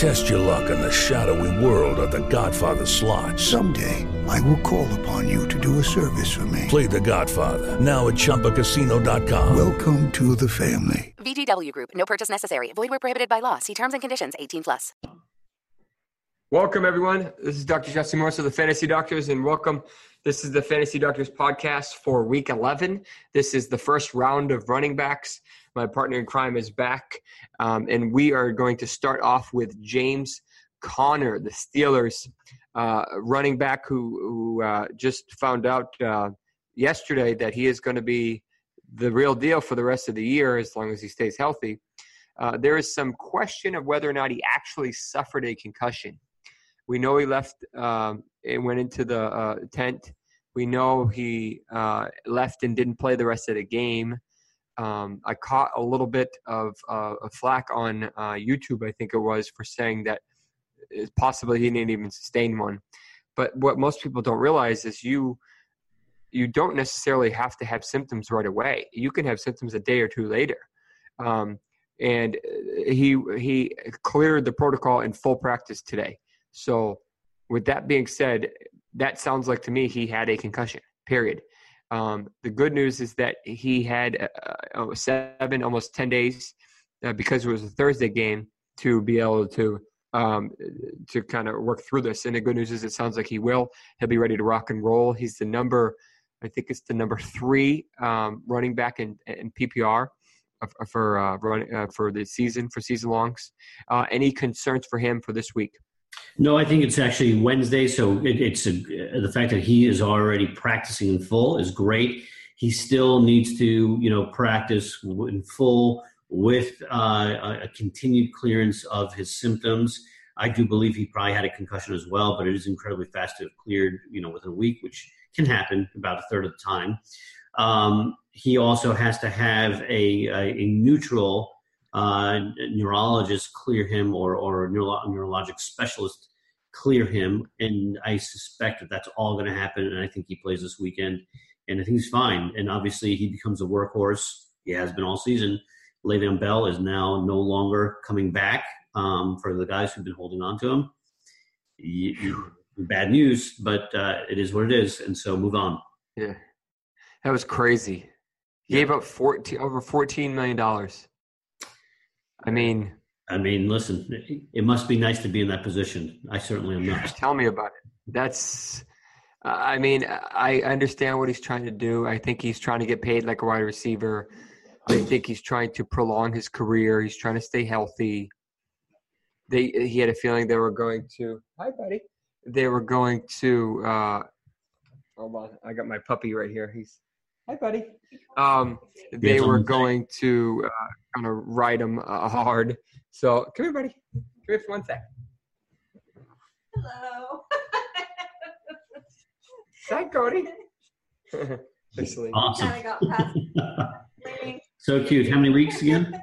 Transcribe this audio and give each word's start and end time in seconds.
Test 0.00 0.30
your 0.30 0.38
luck 0.38 0.70
in 0.70 0.80
the 0.80 0.90
shadowy 0.90 1.62
world 1.62 1.98
of 1.98 2.10
The 2.10 2.26
Godfather 2.30 2.86
slot. 2.86 3.38
Someday, 3.38 4.08
I 4.26 4.40
will 4.40 4.56
call 4.60 4.88
upon 4.94 5.28
you 5.28 5.46
to 5.48 5.60
do 5.60 5.78
a 5.78 5.84
service 5.84 6.32
for 6.32 6.46
me. 6.46 6.64
Play 6.70 6.86
The 6.86 7.02
Godfather 7.02 7.78
now 7.78 8.08
at 8.08 8.14
ChumbaCasino.com. 8.14 9.54
Welcome 9.54 10.10
to 10.12 10.34
the 10.34 10.48
family. 10.48 11.14
VGW 11.18 11.70
Group. 11.72 11.90
No 11.94 12.06
purchase 12.06 12.30
necessary. 12.30 12.72
Void 12.72 12.88
where 12.88 12.98
prohibited 12.98 13.28
by 13.28 13.40
law. 13.40 13.58
See 13.58 13.74
terms 13.74 13.92
and 13.92 14.00
conditions. 14.00 14.32
18 14.38 14.62
plus. 14.62 14.94
Welcome, 16.50 16.86
everyone. 16.86 17.30
This 17.38 17.56
is 17.56 17.66
Dr. 17.66 17.92
Jesse 17.92 18.16
Morse 18.16 18.38
of 18.38 18.46
the 18.46 18.50
Fantasy 18.50 18.86
Doctors, 18.86 19.28
and 19.28 19.44
welcome. 19.44 19.82
This 20.24 20.46
is 20.46 20.50
the 20.50 20.62
Fantasy 20.62 20.98
Doctors 20.98 21.28
podcast 21.28 21.96
for 21.96 22.24
week 22.24 22.48
11. 22.48 23.04
This 23.34 23.52
is 23.52 23.68
the 23.68 23.76
first 23.76 24.14
round 24.14 24.50
of 24.50 24.66
running 24.70 24.96
backs. 24.96 25.42
My 25.76 25.86
partner 25.86 26.18
in 26.18 26.26
crime 26.26 26.56
is 26.56 26.70
back, 26.70 27.20
um, 27.60 27.86
and 27.88 28.12
we 28.12 28.32
are 28.32 28.52
going 28.52 28.76
to 28.78 28.86
start 28.86 29.20
off 29.22 29.50
with 29.52 29.80
James 29.82 30.40
Conner, 30.80 31.38
the 31.38 31.50
Steelers 31.50 32.26
uh, 32.74 33.04
running 33.18 33.56
back 33.56 33.86
who, 33.86 34.18
who 34.20 34.62
uh, 34.62 34.86
just 34.96 35.32
found 35.38 35.66
out 35.66 35.88
uh, 36.04 36.30
yesterday 36.74 37.34
that 37.34 37.54
he 37.54 37.66
is 37.66 37.80
going 37.80 37.96
to 37.96 38.02
be 38.02 38.42
the 38.94 39.10
real 39.10 39.34
deal 39.34 39.60
for 39.60 39.74
the 39.74 39.84
rest 39.84 40.08
of 40.08 40.14
the 40.14 40.24
year 40.24 40.56
as 40.56 40.74
long 40.74 40.90
as 40.90 41.00
he 41.00 41.08
stays 41.08 41.36
healthy. 41.36 41.78
Uh, 42.40 42.56
there 42.56 42.76
is 42.76 42.94
some 42.94 43.12
question 43.12 43.74
of 43.74 43.84
whether 43.86 44.08
or 44.08 44.12
not 44.12 44.30
he 44.30 44.42
actually 44.52 44.92
suffered 44.92 45.44
a 45.44 45.54
concussion. 45.54 46.18
We 46.88 46.98
know 46.98 47.16
he 47.18 47.26
left 47.26 47.56
um, 47.76 48.24
and 48.44 48.64
went 48.64 48.80
into 48.80 49.04
the 49.04 49.24
uh, 49.24 49.56
tent. 49.72 50.12
We 50.54 50.66
know 50.66 51.06
he 51.06 51.60
uh, 51.72 52.08
left 52.26 52.62
and 52.64 52.74
didn't 52.74 52.98
play 52.98 53.14
the 53.14 53.26
rest 53.26 53.48
of 53.48 53.56
the 53.56 53.64
game. 53.64 54.16
Um, 54.80 55.20
I 55.26 55.34
caught 55.34 55.72
a 55.76 55.82
little 55.82 56.06
bit 56.06 56.30
of 56.46 56.74
uh, 56.88 57.14
a 57.22 57.28
flack 57.28 57.66
on 57.72 58.04
uh, 58.16 58.32
YouTube, 58.32 58.86
I 58.88 58.92
think 58.92 59.12
it 59.12 59.18
was, 59.18 59.50
for 59.54 59.62
saying 59.62 60.04
that 60.04 60.22
it's 60.88 61.12
possibly 61.18 61.58
he 61.58 61.68
didn't 61.68 61.90
even 61.90 62.10
sustain 62.10 62.56
one. 62.56 62.80
But 63.36 63.54
what 63.56 63.78
most 63.78 64.02
people 64.02 64.22
don't 64.22 64.38
realize 64.38 64.86
is 64.86 65.04
you 65.04 65.38
you 66.32 66.46
don't 66.46 66.76
necessarily 66.76 67.30
have 67.30 67.56
to 67.58 67.64
have 67.64 67.84
symptoms 67.84 68.30
right 68.30 68.46
away. 68.46 68.86
You 68.92 69.10
can 69.10 69.26
have 69.26 69.38
symptoms 69.38 69.74
a 69.74 69.80
day 69.80 70.00
or 70.00 70.08
two 70.08 70.28
later. 70.28 70.56
Um, 71.18 71.58
and 72.00 72.38
he 72.86 73.18
he 73.36 73.76
cleared 74.02 74.46
the 74.46 74.52
protocol 74.52 75.00
in 75.00 75.12
full 75.12 75.36
practice 75.36 75.82
today. 75.82 76.18
So, 76.52 77.00
with 77.50 77.66
that 77.66 77.86
being 77.86 78.06
said, 78.06 78.48
that 78.94 79.18
sounds 79.18 79.46
like 79.46 79.60
to 79.62 79.70
me 79.70 79.88
he 79.88 80.06
had 80.06 80.30
a 80.30 80.38
concussion. 80.38 80.80
Period. 81.06 81.42
Um, 81.90 82.28
the 82.42 82.50
good 82.50 82.72
news 82.72 83.00
is 83.00 83.14
that 83.14 83.36
he 83.44 83.82
had 83.82 84.28
uh, 84.74 84.94
seven, 84.94 85.62
almost 85.62 85.94
ten 85.94 86.08
days, 86.08 86.54
uh, 87.04 87.12
because 87.12 87.44
it 87.44 87.50
was 87.50 87.64
a 87.64 87.68
Thursday 87.68 88.08
game, 88.08 88.46
to 88.78 89.02
be 89.02 89.18
able 89.18 89.46
to 89.46 89.80
um, 90.12 90.50
to 91.08 91.22
kind 91.22 91.48
of 91.48 91.62
work 91.62 91.82
through 91.88 92.02
this. 92.02 92.24
And 92.24 92.34
the 92.34 92.40
good 92.40 92.56
news 92.56 92.70
is 92.70 92.84
it 92.84 92.92
sounds 92.92 93.16
like 93.16 93.26
he 93.26 93.38
will. 93.38 93.68
He'll 93.98 94.08
be 94.08 94.18
ready 94.18 94.36
to 94.36 94.42
rock 94.42 94.70
and 94.70 94.82
roll. 94.82 95.12
He's 95.12 95.36
the 95.36 95.44
number, 95.44 95.94
I 96.42 96.48
think 96.48 96.66
it's 96.70 96.82
the 96.82 96.94
number 96.94 97.18
three 97.18 97.86
um, 98.00 98.42
running 98.46 98.74
back 98.74 98.98
in, 98.98 99.16
in 99.26 99.52
PPR 99.52 100.08
for 100.90 101.18
uh, 101.18 101.36
run, 101.38 101.74
uh, 101.74 101.86
for 101.94 102.12
the 102.12 102.24
season 102.24 102.68
for 102.70 102.80
season 102.80 103.10
longs. 103.10 103.52
Uh, 103.88 104.06
any 104.10 104.32
concerns 104.32 104.86
for 104.88 104.98
him 104.98 105.20
for 105.22 105.32
this 105.32 105.54
week? 105.54 105.72
No, 106.38 106.56
I 106.56 106.64
think 106.64 106.82
it's 106.82 106.98
actually 106.98 107.38
Wednesday. 107.38 107.86
So 107.86 108.18
it, 108.24 108.40
it's 108.40 108.66
a, 108.66 108.72
the 108.72 109.30
fact 109.32 109.50
that 109.50 109.60
he 109.60 109.86
is 109.86 110.00
already 110.00 110.46
practicing 110.46 111.08
in 111.10 111.18
full 111.18 111.58
is 111.58 111.70
great. 111.70 112.24
He 112.56 112.70
still 112.70 113.20
needs 113.20 113.58
to, 113.58 113.98
you 114.00 114.10
know, 114.10 114.26
practice 114.26 114.98
in 115.02 115.42
full 115.42 116.02
with 116.28 116.72
uh, 116.90 117.58
a 117.62 117.68
continued 117.76 118.32
clearance 118.32 118.84
of 118.84 119.12
his 119.14 119.36
symptoms. 119.36 120.04
I 120.36 120.48
do 120.48 120.66
believe 120.66 120.94
he 120.94 121.06
probably 121.06 121.34
had 121.34 121.44
a 121.44 121.50
concussion 121.50 121.94
as 121.94 122.06
well, 122.06 122.38
but 122.38 122.46
it 122.46 122.54
is 122.54 122.66
incredibly 122.66 123.06
fast 123.06 123.36
to 123.38 123.44
have 123.44 123.52
cleared, 123.62 123.98
you 124.10 124.20
know, 124.20 124.30
within 124.30 124.50
a 124.50 124.54
week, 124.54 124.78
which 124.82 125.12
can 125.34 125.44
happen 125.44 125.88
about 125.96 126.18
a 126.18 126.22
third 126.30 126.46
of 126.46 126.52
the 126.52 126.58
time. 126.64 126.98
Um, 127.58 128.16
he 128.32 128.56
also 128.56 128.92
has 128.92 129.18
to 129.18 129.28
have 129.28 129.82
a, 129.82 130.26
a, 130.28 130.52
a 130.52 130.66
neutral 130.66 131.50
uh, 131.92 132.38
neurologist 132.70 133.52
clear 133.52 133.86
him 133.86 134.14
or, 134.14 134.36
or 134.36 134.66
a 134.66 134.70
neuro- 134.70 135.02
neurologic 135.08 135.58
specialist 135.58 136.28
clear 136.72 137.04
him. 137.04 137.48
And 137.58 137.98
I 138.04 138.16
suspect 138.16 138.80
that 138.80 138.90
that's 138.90 139.08
all 139.16 139.34
going 139.34 139.46
to 139.46 139.54
happen. 139.54 139.86
And 139.86 139.98
I 139.98 140.06
think 140.06 140.26
he 140.28 140.36
plays 140.36 140.62
this 140.62 140.78
weekend. 140.78 141.20
And 141.68 141.80
I 141.80 141.84
think 141.84 141.96
he's 141.96 142.08
fine. 142.08 142.52
And 142.56 142.70
obviously, 142.70 143.14
he 143.16 143.28
becomes 143.28 143.60
a 143.60 143.64
workhorse. 143.64 144.46
He 144.64 144.72
has 144.72 144.92
been 144.92 145.04
all 145.04 145.16
season. 145.16 145.60
Le'Veon 146.04 146.40
Bell 146.40 146.66
is 146.66 146.78
now 146.78 147.24
no 147.24 147.38
longer 147.38 147.98
coming 148.06 148.32
back 148.32 148.64
um, 148.94 149.38
for 149.40 149.56
the 149.56 149.66
guys 149.66 149.92
who've 149.92 150.04
been 150.04 150.14
holding 150.14 150.42
on 150.42 150.58
to 150.60 150.68
him. 150.68 150.90
You, 151.78 152.52
bad 152.76 153.10
news, 153.10 153.54
but 153.54 153.94
uh, 153.94 154.20
it 154.28 154.38
is 154.38 154.54
what 154.54 154.64
it 154.64 154.72
is. 154.72 155.00
And 155.00 155.16
so 155.16 155.36
move 155.36 155.54
on. 155.54 155.78
Yeah. 156.16 156.34
That 157.24 157.30
was 157.30 157.44
crazy. 157.44 158.06
He 158.66 158.74
yeah. 158.74 158.80
gave 158.80 158.90
up 158.90 159.04
14, 159.04 159.58
over 159.58 159.80
$14 159.80 160.32
million. 160.32 160.56
I 162.44 162.50
mean, 162.50 162.92
I 163.28 163.38
mean, 163.38 163.68
listen, 163.68 164.08
it 164.52 164.64
must 164.64 164.88
be 164.88 164.98
nice 164.98 165.22
to 165.22 165.28
be 165.28 165.40
in 165.40 165.48
that 165.48 165.62
position. 165.62 166.20
I 166.30 166.38
certainly 166.38 166.74
am 166.74 166.86
not. 166.86 167.06
Tell 167.16 167.32
me 167.32 167.46
about 167.46 167.66
it. 167.66 167.90
That's, 168.08 168.84
I 169.44 169.78
mean, 169.78 170.04
I 170.04 170.62
understand 170.62 171.18
what 171.18 171.28
he's 171.28 171.40
trying 171.40 171.64
to 171.64 171.70
do. 171.70 172.08
I 172.08 172.18
think 172.18 172.42
he's 172.42 172.58
trying 172.58 172.80
to 172.80 172.86
get 172.86 173.02
paid 173.02 173.24
like 173.24 173.42
a 173.42 173.46
wide 173.46 173.58
receiver. 173.58 174.28
I 174.88 175.00
think 175.02 175.26
he's 175.26 175.42
trying 175.42 175.72
to 175.74 175.84
prolong 175.84 176.32
his 176.32 176.48
career. 176.48 177.00
He's 177.00 177.16
trying 177.16 177.36
to 177.36 177.40
stay 177.40 177.64
healthy. 177.64 178.30
They, 179.48 179.66
he 179.66 180.00
had 180.00 180.08
a 180.08 180.14
feeling 180.14 180.48
they 180.48 180.56
were 180.56 180.72
going 180.72 181.06
to. 181.18 181.40
Hi, 181.58 181.70
buddy. 181.70 182.00
They 182.46 182.66
were 182.66 182.80
going 182.80 183.22
to. 183.40 183.84
Uh, 183.84 184.22
hold 185.16 185.36
on, 185.36 185.50
I 185.64 185.72
got 185.72 185.86
my 185.86 185.98
puppy 186.06 186.34
right 186.34 186.50
here. 186.50 186.72
He's. 186.74 186.98
Hi, 187.50 187.56
buddy. 187.56 187.84
Um, 188.36 188.78
they 189.12 189.40
were 189.40 189.58
going 189.58 190.06
to 190.20 190.62
uh, 190.64 190.86
kind 191.16 191.26
of 191.26 191.42
ride 191.48 191.80
him 191.80 191.98
uh, 191.98 192.28
hard. 192.28 192.76
So 193.10 193.50
come 193.56 193.66
here, 193.66 193.72
buddy. 193.72 193.88
Come 194.14 194.24
here 194.46 194.60
for 194.60 194.70
one 194.70 194.84
sec. 194.84 195.02
Hello. 196.76 197.40
Hi, 199.90 200.04
Cody. 200.04 200.44
awesome. 202.34 202.72
so 204.78 205.02
cute. 205.02 205.28
How 205.28 205.38
many 205.38 205.50
weeks 205.50 205.82
again? 205.82 206.22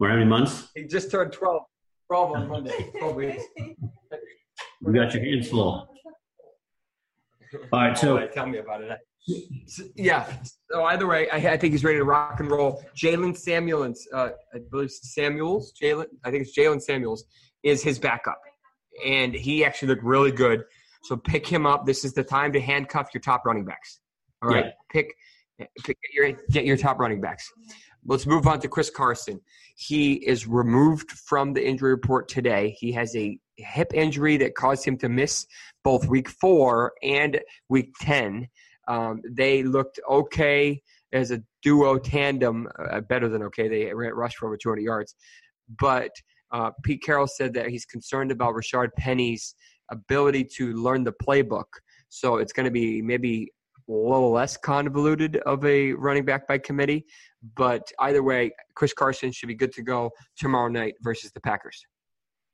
Or 0.00 0.08
how 0.08 0.14
many 0.14 0.26
months? 0.26 0.70
He 0.74 0.88
just 0.88 1.08
turned 1.08 1.32
12. 1.32 1.62
12 2.08 2.32
on 2.32 2.48
Monday. 2.48 2.90
12 2.98 3.14
weeks. 3.14 3.44
You 3.56 4.92
got 4.92 5.14
your 5.14 5.24
hands 5.24 5.50
full. 5.50 5.88
All 7.72 7.80
right, 7.80 7.96
so 7.96 8.18
oh, 8.18 8.26
tell 8.26 8.46
me 8.46 8.58
about 8.58 8.82
it. 8.82 8.98
Yeah. 9.96 10.30
So 10.70 10.84
either 10.84 11.06
way, 11.06 11.28
I, 11.30 11.36
I 11.36 11.56
think 11.56 11.72
he's 11.72 11.84
ready 11.84 11.98
to 11.98 12.04
rock 12.04 12.40
and 12.40 12.50
roll. 12.50 12.84
Jaylen 12.96 13.36
Samuels, 13.36 14.06
uh, 14.12 14.30
I 14.54 14.58
believe 14.70 14.90
Samuels, 14.90 15.72
Jaylen, 15.80 16.06
I 16.24 16.30
think 16.30 16.46
it's 16.46 16.56
Jaylen 16.56 16.80
Samuels, 16.80 17.24
is 17.62 17.82
his 17.82 17.98
backup, 17.98 18.40
and 19.04 19.34
he 19.34 19.64
actually 19.64 19.88
looked 19.88 20.04
really 20.04 20.32
good. 20.32 20.64
So 21.04 21.16
pick 21.16 21.46
him 21.46 21.66
up. 21.66 21.86
This 21.86 22.04
is 22.04 22.12
the 22.12 22.24
time 22.24 22.52
to 22.52 22.60
handcuff 22.60 23.08
your 23.14 23.20
top 23.20 23.44
running 23.46 23.64
backs. 23.64 24.00
All 24.42 24.50
right, 24.50 24.66
yeah. 24.66 24.70
pick, 24.90 25.14
pick 25.58 25.96
get 26.02 26.12
your 26.12 26.32
get 26.50 26.64
your 26.64 26.76
top 26.76 26.98
running 26.98 27.20
backs. 27.20 27.50
Let's 28.06 28.26
move 28.26 28.46
on 28.46 28.60
to 28.60 28.68
Chris 28.68 28.90
Carson. 28.90 29.40
He 29.76 30.14
is 30.14 30.46
removed 30.46 31.10
from 31.10 31.54
the 31.54 31.66
injury 31.66 31.90
report 31.90 32.28
today. 32.28 32.76
He 32.78 32.92
has 32.92 33.16
a 33.16 33.38
hip 33.56 33.92
injury 33.94 34.36
that 34.38 34.54
caused 34.54 34.84
him 34.84 34.98
to 34.98 35.08
miss 35.08 35.46
both 35.82 36.06
week 36.06 36.28
four 36.28 36.92
and 37.02 37.40
week 37.68 37.94
10. 38.00 38.48
Um, 38.88 39.22
they 39.30 39.62
looked 39.62 40.00
okay 40.08 40.82
as 41.12 41.30
a 41.30 41.42
duo 41.62 41.98
tandem, 41.98 42.68
uh, 42.78 43.00
better 43.00 43.28
than 43.28 43.42
okay. 43.44 43.68
They 43.68 43.92
rushed 43.92 44.38
for 44.38 44.46
over 44.46 44.56
200 44.56 44.80
yards. 44.82 45.14
But 45.78 46.10
uh, 46.52 46.70
Pete 46.82 47.02
Carroll 47.02 47.26
said 47.26 47.54
that 47.54 47.68
he's 47.68 47.84
concerned 47.84 48.30
about 48.30 48.54
Rashaad 48.54 48.88
Penny's 48.98 49.54
ability 49.90 50.44
to 50.56 50.72
learn 50.74 51.04
the 51.04 51.12
playbook. 51.12 51.64
So 52.08 52.36
it's 52.36 52.52
going 52.52 52.64
to 52.64 52.70
be 52.70 53.00
maybe 53.02 53.50
a 53.88 53.92
little 53.92 54.30
less 54.30 54.56
convoluted 54.56 55.36
of 55.38 55.64
a 55.64 55.92
running 55.92 56.24
back 56.24 56.46
by 56.46 56.58
committee. 56.58 57.04
But 57.56 57.82
either 58.00 58.22
way, 58.22 58.52
Chris 58.74 58.92
Carson 58.92 59.32
should 59.32 59.48
be 59.48 59.54
good 59.54 59.72
to 59.72 59.82
go 59.82 60.10
tomorrow 60.36 60.68
night 60.68 60.94
versus 61.02 61.32
the 61.32 61.40
Packers. 61.40 61.84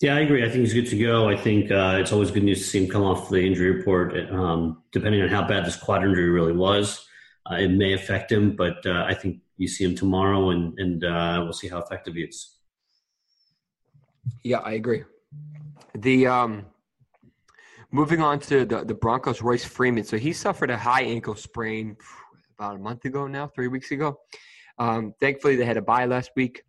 Yeah, 0.01 0.17
I 0.17 0.21
agree. 0.21 0.43
I 0.43 0.49
think 0.49 0.61
he's 0.61 0.73
good 0.73 0.89
to 0.89 0.99
go. 0.99 1.29
I 1.29 1.37
think 1.37 1.71
uh, 1.71 1.99
it's 2.01 2.11
always 2.11 2.31
good 2.31 2.43
news 2.43 2.61
to 2.61 2.65
see 2.65 2.83
him 2.83 2.91
come 2.91 3.03
off 3.03 3.29
the 3.29 3.45
injury 3.45 3.71
report. 3.71 4.17
Um, 4.31 4.83
depending 4.93 5.21
on 5.21 5.29
how 5.29 5.47
bad 5.47 5.67
this 5.67 5.77
quad 5.77 6.03
injury 6.03 6.31
really 6.31 6.55
was, 6.55 7.07
uh, 7.51 7.57
it 7.57 7.69
may 7.69 7.93
affect 7.93 8.33
him. 8.33 8.57
But 8.57 8.85
uh, 8.87 9.05
I 9.07 9.13
think 9.13 9.41
you 9.59 9.69
see 9.69 9.85
him 9.85 9.95
tomorrow, 9.95 10.51
and 10.51 10.79
and 10.79 11.05
uh, 11.05 11.41
we'll 11.43 11.53
see 11.53 11.69
how 11.69 11.79
effective 11.79 12.15
he 12.15 12.23
is. 12.23 12.57
Yeah, 14.43 14.59
I 14.61 14.73
agree. 14.73 15.05
The 15.95 16.27
um, 16.27 16.65
moving 17.91 18.23
on 18.23 18.41
to 18.41 18.65
the 18.65 18.85
the 18.85 18.95
Broncos, 18.95 19.43
Royce 19.43 19.67
Freeman. 19.67 20.05
So 20.05 20.17
he 20.17 20.33
suffered 20.33 20.71
a 20.71 20.79
high 20.79 21.03
ankle 21.03 21.35
sprain 21.35 21.99
about 22.59 22.77
a 22.77 22.79
month 22.79 23.05
ago 23.05 23.27
now, 23.27 23.49
three 23.49 23.69
weeks 23.69 23.91
ago. 23.91 24.19
Um, 24.79 25.13
thankfully, 25.21 25.57
they 25.57 25.67
had 25.67 25.77
a 25.77 25.83
bye 25.83 26.07
last 26.07 26.31
week. 26.37 26.63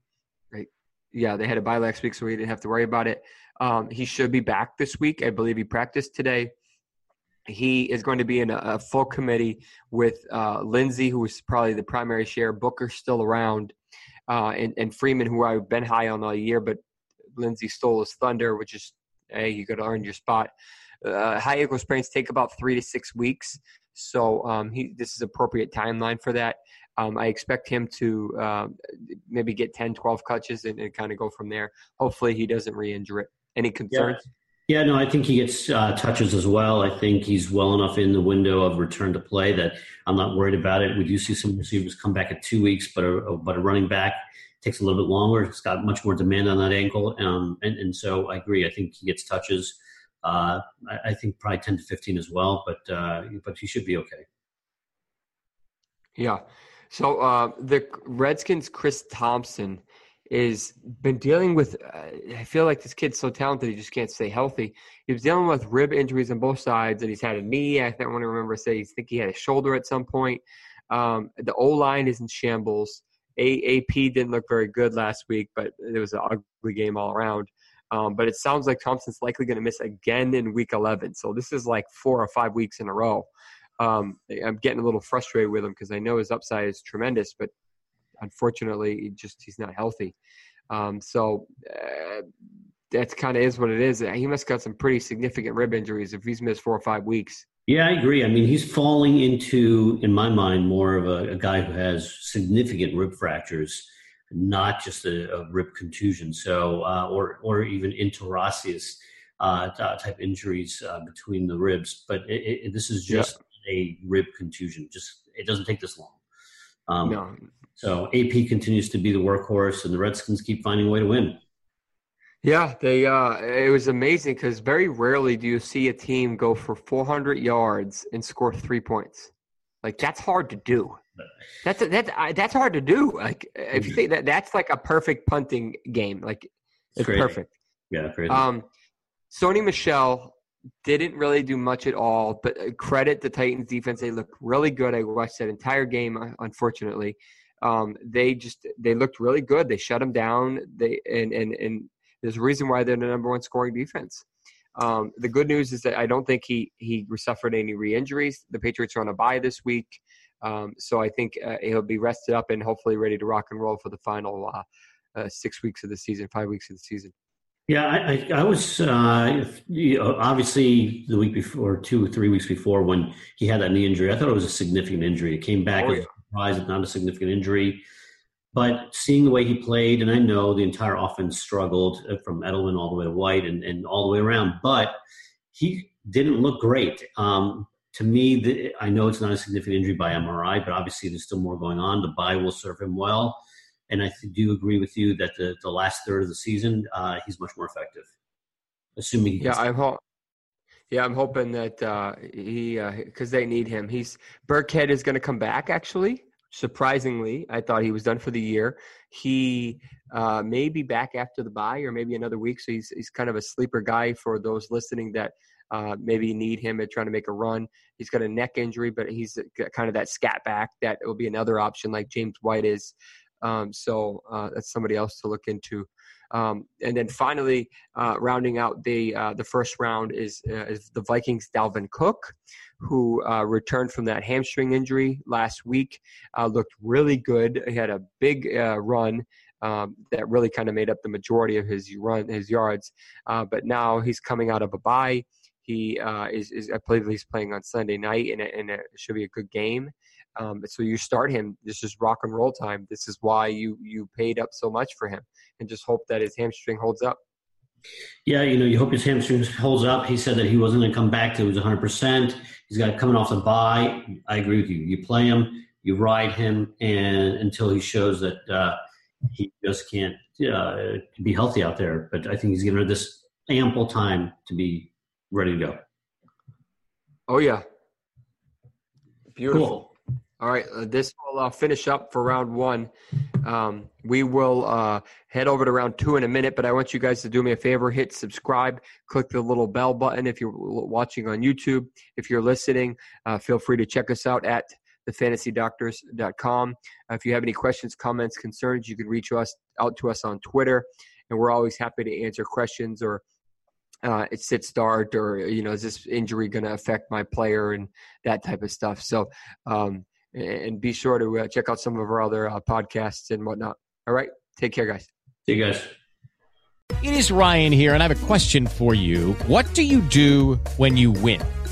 Yeah, 1.14 1.36
they 1.36 1.48
had 1.48 1.58
a 1.58 1.62
bye 1.62 1.78
last 1.78 2.04
week, 2.04 2.14
so 2.14 2.26
he 2.28 2.36
didn't 2.36 2.50
have 2.50 2.62
to 2.62 2.70
worry 2.70 2.84
about 2.84 3.08
it. 3.08 3.22
Um, 3.60 3.90
he 3.90 4.06
should 4.06 4.32
be 4.32 4.40
back 4.40 4.78
this 4.78 5.00
week. 5.00 5.24
I 5.24 5.30
believe 5.30 5.58
he 5.58 5.64
practiced 5.64 6.16
today. 6.16 6.52
He 7.48 7.84
is 7.84 8.04
going 8.04 8.18
to 8.20 8.24
be 8.24 8.40
in 8.40 8.50
a, 8.50 8.58
a 8.58 8.80
full 8.80 9.06
committee 9.06 9.64
with 9.90 10.26
uh, 10.32 10.62
Lindsay, 10.62 11.10
who 11.10 11.24
is 11.26 11.42
probably 11.42 11.74
the 11.74 11.84
primary 11.84 12.26
share. 12.26 12.54
Booker 12.54 12.88
still 12.90 13.22
around, 13.22 13.74
uh, 14.30 14.50
and, 14.50 14.74
and 14.78 14.96
Freeman, 14.96 15.28
who 15.28 15.44
I've 15.44 15.68
been 15.68 15.84
high 15.84 16.10
on 16.10 16.24
all 16.24 16.36
year, 16.36 16.60
but 16.60 16.78
Lindsay 17.36 17.68
stole 17.68 18.00
his 18.00 18.14
thunder, 18.14 18.56
which 18.56 18.74
is 18.74 18.94
hey, 19.30 19.50
you 19.50 19.66
got 19.66 19.76
to 19.76 19.84
earn 19.84 20.04
your 20.04 20.14
spot. 20.14 20.50
Uh, 21.06 21.40
high 21.40 21.58
ankle 21.58 21.80
sprains 21.80 22.10
take 22.10 22.30
about 22.30 22.58
three 22.60 22.76
to 22.76 22.82
six 22.82 23.16
weeks, 23.16 23.60
so 23.94 24.44
um, 24.44 24.72
he 24.72 24.94
this 24.98 25.16
is 25.16 25.22
appropriate 25.22 25.72
timeline 25.72 26.22
for 26.22 26.32
that. 26.34 26.58
Um, 26.98 27.18
I 27.18 27.28
expect 27.28 27.70
him 27.70 27.88
to 27.98 28.38
uh, 28.40 28.68
maybe 29.30 29.54
get 29.54 29.74
10, 29.74 29.94
12 29.94 30.22
catches 30.26 30.66
and, 30.66 30.80
and 30.80 30.94
kind 30.94 31.12
of 31.12 31.18
go 31.18 31.30
from 31.30 31.50
there. 31.50 31.72
Hopefully, 32.00 32.34
he 32.34 32.46
doesn't 32.46 32.76
re-injure 32.76 33.22
it. 33.22 33.28
Any 33.56 33.72
concerns? 33.72 34.18
Yeah. 34.68 34.80
yeah 34.80 34.86
no, 34.86 34.96
I 34.96 35.10
think 35.10 35.26
he 35.26 35.38
gets 35.38 35.70
uh, 35.70 35.96
touches 35.96 36.34
as 36.34 36.48
well. 36.48 36.82
I 36.82 36.90
think 37.00 37.24
he's 37.24 37.50
well 37.50 37.74
enough 37.74 37.98
in 37.98 38.12
the 38.12 38.22
window 38.22 38.62
of 38.64 38.78
return 38.78 39.14
to 39.14 39.20
play 39.20 39.54
that 39.54 39.74
I'm 40.06 40.16
not 40.16 40.38
worried 40.38 40.56
about 40.56 40.82
it. 40.82 40.98
We 40.98 41.04
do 41.04 41.18
see 41.18 41.34
some 41.34 41.58
receivers 41.58 41.96
come 41.96 42.14
back 42.14 42.32
at 42.32 42.42
two 42.44 42.62
weeks, 42.62 42.92
but 42.94 43.04
a, 43.04 43.38
but 43.38 43.56
a 43.56 43.60
running 43.60 43.88
back 43.88 44.14
takes 44.62 44.80
a 44.80 44.86
little 44.86 45.04
bit 45.04 45.10
longer. 45.10 45.44
It's 45.44 45.62
got 45.62 45.86
much 45.86 46.06
more 46.06 46.14
demand 46.14 46.48
on 46.48 46.58
that 46.60 46.72
ankle, 46.72 47.16
um, 47.20 47.58
and, 47.64 47.78
and 47.78 47.96
so 47.96 48.30
I 48.30 48.38
agree. 48.38 48.66
I 48.66 48.70
think 48.70 48.94
he 48.94 49.06
gets 49.06 49.24
touches. 49.24 49.80
Uh, 50.24 50.60
I, 50.90 51.10
I, 51.10 51.14
think 51.16 51.40
probably 51.40 51.58
10 51.58 51.78
to 51.78 51.84
15 51.84 52.18
as 52.18 52.30
well, 52.30 52.64
but 52.68 52.94
uh, 52.94 53.24
but 53.44 53.58
he 53.58 53.66
should 53.66 53.86
be 53.86 53.98
okay. 53.98 54.28
Yeah. 56.16 56.40
So 56.92 57.22
uh, 57.22 57.52
the 57.58 57.88
Redskins, 58.06 58.68
Chris 58.68 59.06
Thompson, 59.10 59.80
is 60.30 60.74
been 61.02 61.18
dealing 61.18 61.56
with. 61.56 61.78
Uh, 61.82 62.38
I 62.38 62.44
feel 62.44 62.66
like 62.66 62.84
this 62.84 62.94
kid's 62.94 63.18
so 63.18 63.30
talented, 63.30 63.70
he 63.70 63.76
just 63.76 63.94
can't 63.94 64.12
stay 64.12 64.28
healthy. 64.28 64.76
He 65.08 65.14
was 65.14 65.22
dealing 65.22 65.48
with 65.48 65.66
rib 65.68 65.94
injuries 65.94 66.32
on 66.32 66.40
both 66.40 66.60
sides, 66.60 67.02
and 67.02 67.10
he's 67.10 67.22
had 67.22 67.38
a 67.38 67.42
knee. 67.42 67.82
I 67.82 67.92
don't 67.92 68.12
want 68.12 68.24
to 68.24 68.28
remember 68.28 68.58
say 68.58 68.78
he 68.78 68.84
think 68.84 69.08
he 69.10 69.18
had 69.18 69.30
a 69.30 69.34
shoulder 69.34 69.74
at 69.74 69.88
some 69.88 70.04
point. 70.04 70.42
Um, 70.90 71.30
the 71.38 71.54
O 71.54 71.68
line 71.68 72.10
is 72.10 72.20
in 72.20 72.28
shambles. 72.28 73.04
A- 73.38 73.78
AP 73.78 74.14
didn't 74.14 74.32
look 74.32 74.44
very 74.50 74.68
good 74.68 74.94
last 74.94 75.24
week, 75.30 75.50
but 75.56 75.72
it 75.80 75.98
was 75.98 76.12
an 76.12 76.20
ugly 76.26 76.74
game 76.74 76.98
all 76.98 77.14
around. 77.14 77.48
Um, 77.92 78.16
but 78.16 78.28
it 78.28 78.36
sounds 78.36 78.68
like 78.68 78.80
Thompson's 78.82 79.20
likely 79.22 79.46
going 79.46 79.56
to 79.56 79.62
miss 79.62 79.80
again 79.80 80.34
in 80.34 80.54
week 80.54 80.74
11. 80.74 81.14
So 81.14 81.34
this 81.34 81.54
is 81.54 81.66
like 81.66 81.86
four 82.04 82.22
or 82.22 82.28
five 82.36 82.54
weeks 82.54 82.82
in 82.82 82.90
a 82.90 82.94
row. 82.94 83.24
Um, 83.82 84.20
I'm 84.46 84.58
getting 84.58 84.80
a 84.80 84.86
little 84.86 85.02
frustrated 85.02 85.50
with 85.50 85.66
him 85.66 85.72
because 85.72 85.92
I 85.92 86.00
know 86.00 86.18
his 86.18 86.30
upside 86.30 86.68
is 86.68 86.82
tremendous, 86.82 87.34
but 87.38 87.50
unfortunately, 88.22 89.00
he 89.02 89.10
just 89.10 89.42
he's 89.44 89.58
not 89.58 89.74
healthy. 89.74 90.14
Um, 90.70 91.02
so 91.02 91.48
uh, 91.70 92.22
that's 92.92 93.14
kind 93.14 93.38
of 93.38 93.44
is 93.44 93.58
what 93.58 93.70
it 93.70 93.82
is. 93.82 94.00
He 94.00 94.28
must 94.28 94.46
got 94.48 94.62
some 94.62 94.76
pretty 94.76 95.00
significant 95.00 95.56
rib 95.56 95.74
injuries 95.74 96.14
if 96.14 96.24
he's 96.24 96.42
missed 96.42 96.62
four 96.62 96.76
or 96.76 96.82
five 96.82 97.04
weeks. 97.06 97.46
Yeah, 97.68 97.88
I 97.88 97.92
agree. 97.92 98.24
I 98.24 98.28
mean, 98.28 98.46
he's 98.48 98.70
falling 98.70 99.20
into, 99.20 100.00
in 100.02 100.14
my 100.14 100.30
mind, 100.30 100.68
more 100.68 100.96
of 100.96 101.08
a, 101.08 101.34
a 101.34 101.36
guy 101.36 101.62
who 101.62 101.74
has 101.74 102.18
significant 102.22 102.96
rib 102.96 103.14
fractures 103.16 103.88
not 104.34 104.84
just 104.84 105.06
a, 105.06 105.34
a 105.36 105.52
rib 105.52 105.74
contusion. 105.76 106.34
So, 106.34 106.84
uh, 106.84 107.08
or 107.10 107.40
or 107.44 107.64
even 107.64 107.92
interosseous 107.92 108.98
uh, 109.40 109.70
type 109.70 110.20
injuries 110.20 110.82
uh, 110.88 111.02
between 111.06 111.48
the 111.48 111.58
ribs. 111.58 112.06
But 112.08 112.22
it, 112.30 112.66
it, 112.66 112.74
this 112.74 112.90
is 112.90 113.06
just 113.06 113.38
yeah. 113.40 113.51
A 113.70 113.98
rib 114.06 114.26
contusion. 114.38 114.90
Just 114.92 115.30
it 115.36 115.48
doesn't 115.48 115.66
take 115.66 115.80
this 115.80 115.98
long. 115.98 116.14
Um, 116.88 117.10
no. 117.10 117.36
So 117.76 118.08
AP 118.08 118.48
continues 118.48 118.90
to 118.90 118.98
be 118.98 119.12
the 119.12 119.20
workhorse, 119.20 119.86
and 119.86 119.94
the 119.94 119.98
Redskins 119.98 120.42
keep 120.42 120.64
finding 120.64 120.88
a 120.88 120.90
way 120.90 121.00
to 121.00 121.06
win. 121.06 121.38
Yeah, 122.44 122.74
they. 122.80 123.06
Uh, 123.06 123.38
it 123.38 123.70
was 123.70 123.88
amazing 123.88 124.36
because 124.36 124.60
very 124.60 124.88
rarely 124.88 125.38
do 125.38 125.48
you 125.48 125.60
see 125.60 125.90
a 125.90 125.94
team 125.94 126.36
go 126.36 126.56
for 126.56 126.76
400 126.76 127.38
yards 127.38 128.06
and 128.14 128.24
score 128.24 128.54
three 128.54 128.82
points. 128.82 129.32
Like 129.84 129.98
that's 129.98 130.20
hard 130.20 130.50
to 130.52 130.56
do. 130.58 130.96
That's 131.64 131.80
that's 131.88 132.10
that's 132.36 132.54
hard 132.54 132.74
to 132.74 132.82
do. 132.82 133.12
Like 133.16 133.48
if 133.56 133.86
you 133.86 133.94
think 133.94 134.10
that 134.10 134.26
that's 134.26 134.54
like 134.54 134.70
a 134.70 134.78
perfect 134.78 135.28
punting 135.28 135.76
game. 135.92 136.22
Like 136.22 136.50
it's 136.96 137.06
crazy. 137.06 137.22
perfect. 137.22 137.54
Yeah, 137.90 138.10
crazy. 138.10 138.30
Um, 138.30 138.64
Sony 139.32 139.64
Michel 139.64 140.36
didn't 140.84 141.16
really 141.16 141.44
do 141.44 141.58
much 141.58 141.88
at 141.88 141.94
all, 141.94 142.40
but 142.44 142.56
credit 142.78 143.22
the 143.22 143.30
Titans 143.30 143.68
defense. 143.68 144.02
They 144.02 144.12
looked 144.12 144.36
really 144.42 144.72
good. 144.72 144.94
I 144.94 145.04
watched 145.04 145.40
that 145.40 145.50
entire 145.50 145.86
game. 145.86 146.18
Uh, 146.18 146.32
unfortunately, 146.40 147.16
um, 147.62 147.96
they 148.04 148.34
just 148.34 148.66
they 148.80 148.96
looked 148.96 149.20
really 149.20 149.42
good. 149.42 149.68
They 149.68 149.78
shut 149.78 150.00
them 150.00 150.12
down. 150.12 150.60
They 150.76 151.00
and 151.12 151.32
and 151.32 151.54
and 151.56 151.90
there's 152.22 152.38
a 152.38 152.42
reason 152.42 152.68
why 152.68 152.84
they're 152.84 152.98
the 152.98 153.08
number 153.08 153.30
one 153.30 153.42
scoring 153.42 153.74
defense. 153.74 154.24
Um, 154.76 155.12
the 155.18 155.28
good 155.28 155.48
news 155.48 155.74
is 155.74 155.82
that 155.82 155.98
I 155.98 156.06
don't 156.06 156.26
think 156.26 156.44
he 156.46 156.72
he 156.78 157.06
suffered 157.18 157.56
any 157.56 157.74
re-injuries. 157.74 158.46
The 158.52 158.60
Patriots 158.60 158.96
are 158.96 159.02
on 159.02 159.10
a 159.10 159.14
bye 159.14 159.40
this 159.40 159.66
week. 159.66 159.88
Um, 160.44 160.74
so 160.78 161.02
I 161.02 161.10
think 161.10 161.34
uh, 161.46 161.58
he'll 161.62 161.82
be 161.82 162.00
rested 162.00 162.34
up 162.34 162.50
and 162.50 162.64
hopefully 162.64 162.98
ready 162.98 163.18
to 163.18 163.26
rock 163.26 163.48
and 163.52 163.60
roll 163.60 163.78
for 163.82 163.90
the 163.90 163.98
final 163.98 164.50
uh, 164.54 165.20
uh, 165.20 165.30
six 165.30 165.62
weeks 165.62 165.84
of 165.84 165.90
the 165.90 165.98
season, 165.98 166.28
five 166.32 166.48
weeks 166.48 166.70
of 166.70 166.78
the 166.78 166.80
season. 166.80 167.12
Yeah, 167.68 167.86
I, 167.86 168.28
I, 168.34 168.44
was 168.44 168.82
uh, 168.82 169.46
you 169.68 169.98
know, 169.98 170.16
obviously 170.16 171.06
the 171.08 171.18
week 171.18 171.34
before, 171.34 171.78
two 171.78 172.06
or 172.06 172.10
three 172.10 172.28
weeks 172.28 172.48
before, 172.48 172.84
when 172.84 173.14
he 173.38 173.48
had 173.48 173.62
that 173.62 173.72
knee 173.72 173.86
injury. 173.86 174.12
I 174.12 174.18
thought 174.18 174.28
it 174.28 174.34
was 174.34 174.44
a 174.44 174.50
significant 174.50 175.04
injury. 175.04 175.36
It 175.36 175.40
came 175.40 175.64
back 175.64 175.86
oh, 175.86 175.94
as 175.94 176.00
a 176.00 176.02
surprise, 176.02 176.68
not 176.68 176.84
a 176.84 176.88
significant 176.88 177.32
injury. 177.32 177.82
But 178.54 178.94
seeing 178.94 179.24
the 179.24 179.32
way 179.32 179.46
he 179.46 179.56
played, 179.56 180.02
and 180.02 180.12
I 180.12 180.20
know 180.20 180.54
the 180.54 180.64
entire 180.64 180.98
offense 180.98 181.40
struggled 181.40 182.00
uh, 182.10 182.18
from 182.26 182.42
Edelman 182.42 182.78
all 182.78 182.90
the 182.90 182.96
way 182.98 183.06
to 183.06 183.12
White 183.12 183.46
and, 183.46 183.64
and 183.64 183.86
all 183.86 184.08
the 184.08 184.14
way 184.14 184.20
around, 184.20 184.56
but 184.62 184.90
he 185.54 185.92
didn't 186.10 186.42
look 186.42 186.60
great. 186.60 187.02
Um, 187.16 187.68
to 187.94 188.04
me, 188.04 188.42
the, 188.42 188.76
I 188.82 188.90
know 188.90 189.08
it's 189.08 189.22
not 189.22 189.32
a 189.32 189.38
significant 189.38 189.78
injury 189.78 189.96
by 189.96 190.12
MRI, 190.12 190.64
but 190.64 190.74
obviously 190.74 191.10
there's 191.10 191.24
still 191.24 191.40
more 191.40 191.58
going 191.58 191.80
on. 191.80 192.02
The 192.02 192.14
bye 192.18 192.36
will 192.36 192.52
serve 192.52 192.82
him 192.82 192.96
well. 192.96 193.38
And 193.92 194.02
I 194.02 194.12
do 194.32 194.54
agree 194.54 194.80
with 194.80 194.98
you 194.98 195.16
that 195.18 195.32
the, 195.38 195.56
the 195.62 195.70
last 195.70 196.02
third 196.08 196.24
of 196.24 196.30
the 196.30 196.36
season, 196.36 196.88
uh, 196.94 197.20
he's 197.26 197.40
much 197.40 197.52
more 197.58 197.68
effective. 197.68 198.04
Assuming 198.98 199.42
yeah, 199.42 199.56
I'm 199.56 199.76
ho- 199.76 200.00
yeah, 200.90 201.06
I'm 201.06 201.14
hoping 201.14 201.52
that 201.54 201.82
uh, 201.82 202.16
he 202.34 202.76
because 202.76 203.34
uh, 203.34 203.38
they 203.38 203.46
need 203.46 203.68
him. 203.68 203.88
He's 203.88 204.18
Burkhead 204.48 204.90
is 204.90 205.04
going 205.04 205.14
to 205.14 205.22
come 205.22 205.40
back. 205.40 205.70
Actually, 205.70 206.24
surprisingly, 206.52 207.46
I 207.50 207.62
thought 207.62 207.84
he 207.84 207.92
was 207.92 208.04
done 208.04 208.20
for 208.20 208.32
the 208.32 208.42
year. 208.42 208.78
He 209.10 209.80
uh, 210.14 210.44
may 210.44 210.68
be 210.68 210.84
back 210.84 211.12
after 211.16 211.44
the 211.44 211.50
bye 211.50 211.80
or 211.80 211.94
maybe 211.94 212.16
another 212.16 212.38
week. 212.38 212.60
So 212.60 212.74
he's 212.74 212.90
he's 212.90 213.10
kind 213.10 213.30
of 213.30 213.38
a 213.38 213.42
sleeper 213.42 213.82
guy 213.82 214.14
for 214.14 214.40
those 214.40 214.68
listening 214.70 215.14
that 215.14 215.32
uh, 215.72 215.96
maybe 216.02 216.34
need 216.34 216.60
him 216.60 216.82
at 216.82 216.92
trying 216.92 217.06
to 217.06 217.12
make 217.12 217.30
a 217.30 217.32
run. 217.32 217.68
He's 217.98 218.10
got 218.10 218.22
a 218.22 218.28
neck 218.28 218.52
injury, 218.58 218.92
but 218.92 219.10
he's 219.10 219.38
kind 219.74 219.88
of 219.88 219.94
that 219.94 220.10
scat 220.10 220.42
back 220.44 220.70
that 220.82 221.00
will 221.04 221.16
be 221.16 221.28
another 221.28 221.60
option 221.60 221.92
like 221.92 222.10
James 222.10 222.36
White 222.42 222.66
is. 222.66 222.94
Um, 223.42 223.74
so 223.74 224.22
uh, 224.32 224.50
that's 224.54 224.72
somebody 224.72 224.96
else 224.96 225.20
to 225.22 225.28
look 225.28 225.48
into. 225.48 225.86
Um, 226.32 226.66
and 226.82 226.96
then 226.96 227.08
finally, 227.08 227.70
uh, 227.96 228.16
rounding 228.20 228.58
out 228.58 228.84
the 228.84 229.14
uh, 229.16 229.34
the 229.34 229.44
first 229.44 229.76
round 229.80 230.14
is, 230.14 230.42
uh, 230.50 230.66
is 230.66 230.90
the 230.94 231.02
Vikings' 231.02 231.50
Dalvin 231.54 231.90
Cook, 231.90 232.34
who 232.80 233.24
uh, 233.26 233.44
returned 233.44 233.92
from 233.92 234.06
that 234.06 234.24
hamstring 234.24 234.72
injury 234.74 235.20
last 235.26 235.66
week. 235.66 236.00
Uh, 236.38 236.48
looked 236.48 236.74
really 236.82 237.18
good. 237.18 237.62
He 237.68 237.76
had 237.76 237.90
a 237.90 238.02
big 238.20 238.48
run 238.56 239.26
um, 239.62 239.96
that 240.12 240.28
really 240.30 240.50
kind 240.50 240.70
of 240.70 240.76
made 240.76 240.90
up 240.90 240.98
the 241.04 241.10
majority 241.10 241.58
of 241.58 241.68
his 241.68 241.94
run, 241.98 242.28
his 242.30 242.50
yards. 242.50 242.94
but 243.28 243.66
now 243.66 244.00
he's 244.00 244.20
coming 244.20 244.50
out 244.50 244.62
of 244.62 244.74
a 244.74 244.80
bye. 244.80 245.24
He 245.64 246.00
is, 246.32 246.52
is, 246.52 246.72
I 246.74 246.80
believe 246.88 247.08
he's 247.08 247.26
playing 247.26 247.54
on 247.54 247.62
Sunday 247.62 247.98
night, 247.98 248.32
and 248.32 248.42
it, 248.42 248.54
and 248.58 248.70
it 248.70 248.82
should 248.98 249.16
be 249.16 249.26
a 249.26 249.30
good 249.30 249.52
game. 249.52 249.92
Um, 250.40 250.62
so 250.66 250.84
you 250.84 250.98
start 250.98 251.32
him. 251.32 251.58
This 251.64 251.84
is 251.84 251.98
rock 252.00 252.20
and 252.24 252.34
roll 252.34 252.52
time. 252.52 252.88
This 252.90 253.08
is 253.08 253.18
why 253.22 253.48
you 253.48 253.78
you 253.82 254.10
paid 254.18 254.40
up 254.40 254.50
so 254.52 254.70
much 254.70 254.94
for 254.98 255.08
him, 255.08 255.22
and 255.60 255.68
just 255.68 255.84
hope 255.86 256.02
that 256.10 256.22
his 256.22 256.36
hamstring 256.38 256.78
holds 256.78 257.02
up. 257.02 257.18
Yeah, 258.26 258.44
you 258.44 258.58
know, 258.58 258.66
you 258.66 258.78
hope 258.78 258.92
his 258.92 259.04
hamstring 259.04 259.44
holds 259.44 259.84
up. 259.84 260.06
He 260.06 260.16
said 260.16 260.38
that 260.38 260.46
he 260.46 260.58
wasn't 260.58 260.82
going 260.82 260.92
to 260.92 260.96
come 260.96 261.10
back 261.10 261.34
till 261.36 261.46
he 261.46 261.48
was 261.48 261.58
100. 261.58 261.82
percent 261.82 262.38
He's 262.68 262.78
got 262.78 262.98
coming 262.98 263.16
off 263.16 263.30
the 263.30 263.38
bye. 263.38 264.06
I 264.28 264.38
agree 264.38 264.62
with 264.62 264.70
you. 264.70 264.78
You 264.78 265.06
play 265.06 265.26
him, 265.26 265.66
you 265.84 265.96
ride 265.96 266.32
him, 266.32 266.74
and 266.80 267.36
until 267.38 267.70
he 267.70 267.82
shows 267.82 268.22
that 268.22 268.50
uh, 268.50 268.78
he 269.34 269.52
just 269.64 269.92
can't 269.92 270.16
uh, 270.50 271.00
be 271.22 271.34
healthy 271.34 271.64
out 271.64 271.76
there. 271.76 272.08
But 272.12 272.28
I 272.28 272.38
think 272.38 272.54
he's 272.54 272.64
given 272.64 272.80
her 272.80 272.86
this 272.86 273.26
ample 273.50 273.88
time 273.88 274.32
to 274.48 274.56
be 274.56 274.92
ready 275.32 275.52
to 275.54 275.58
go. 275.58 275.78
Oh 277.28 277.40
yeah, 277.40 277.64
beautiful. 279.36 279.68
Cool. 279.68 279.91
All 280.42 280.50
right, 280.50 280.66
uh, 280.76 280.86
this 280.86 281.14
will 281.24 281.40
uh, 281.40 281.52
finish 281.52 281.88
up 281.88 282.12
for 282.12 282.24
round 282.24 282.52
one. 282.52 282.90
Um, 283.46 283.92
we 284.04 284.24
will 284.24 284.66
uh, 284.66 285.02
head 285.28 285.48
over 285.48 285.64
to 285.66 285.72
round 285.72 286.00
two 286.00 286.16
in 286.16 286.24
a 286.24 286.28
minute, 286.28 286.56
but 286.56 286.66
I 286.66 286.72
want 286.72 286.96
you 286.96 287.00
guys 287.00 287.22
to 287.22 287.30
do 287.30 287.44
me 287.44 287.52
a 287.52 287.56
favor 287.56 287.92
hit 287.92 288.12
subscribe, 288.12 288.82
click 289.06 289.30
the 289.30 289.40
little 289.40 289.68
bell 289.68 289.94
button 289.94 290.26
if 290.26 290.42
you're 290.42 290.52
watching 290.52 291.28
on 291.28 291.44
YouTube. 291.44 291.86
If 292.18 292.32
you're 292.32 292.42
listening, 292.42 292.98
uh, 293.28 293.38
feel 293.38 293.60
free 293.60 293.78
to 293.78 293.86
check 293.86 294.10
us 294.10 294.26
out 294.26 294.44
at 294.44 294.66
thefantasydoctors.com. 295.08 296.76
Uh, 297.12 297.14
if 297.14 297.24
you 297.24 297.36
have 297.36 297.44
any 297.44 297.54
questions, 297.54 297.94
comments, 297.94 298.36
concerns, 298.36 298.88
you 298.88 298.98
can 298.98 299.06
reach 299.06 299.32
us 299.32 299.56
out 299.80 299.96
to 299.98 300.10
us 300.10 300.26
on 300.26 300.40
Twitter, 300.40 300.84
and 301.30 301.38
we're 301.38 301.52
always 301.52 301.78
happy 301.78 302.04
to 302.04 302.24
answer 302.24 302.44
questions 302.44 303.04
or 303.04 303.22
uh, 304.04 304.26
it's 304.32 304.48
sit 304.48 304.66
start 304.66 305.14
or 305.14 305.48
you 305.48 305.62
know 305.62 305.72
is 305.72 305.84
this 305.84 306.08
injury 306.08 306.48
going 306.48 306.66
to 306.66 306.74
affect 306.74 307.12
my 307.12 307.22
player 307.22 307.74
and 307.74 307.88
that 308.24 308.44
type 308.44 308.64
of 308.64 308.72
stuff. 308.72 309.00
So 309.00 309.30
um, 309.68 310.04
and 310.34 310.80
be 310.80 310.94
sure 310.94 311.20
to 311.20 311.40
uh, 311.40 311.48
check 311.48 311.70
out 311.70 311.80
some 311.80 311.96
of 311.96 312.02
our 312.02 312.22
other 312.22 312.50
uh, 312.50 312.60
podcasts 312.62 313.32
and 313.32 313.46
whatnot. 313.46 313.78
All 314.08 314.14
right, 314.14 314.30
take 314.58 314.72
care, 314.74 314.86
guys. 314.86 315.08
See 315.46 315.54
you 315.54 315.66
guys. 315.66 315.82
It 317.04 317.14
is 317.14 317.32
Ryan 317.32 317.72
here, 317.72 317.94
and 317.94 318.04
I 318.04 318.08
have 318.08 318.24
a 318.24 318.26
question 318.28 318.68
for 318.68 318.94
you. 318.94 319.34
What 319.48 319.74
do 319.74 319.84
you 319.84 320.02
do 320.02 320.56
when 320.78 320.98
you 320.98 321.12
win? 321.12 321.42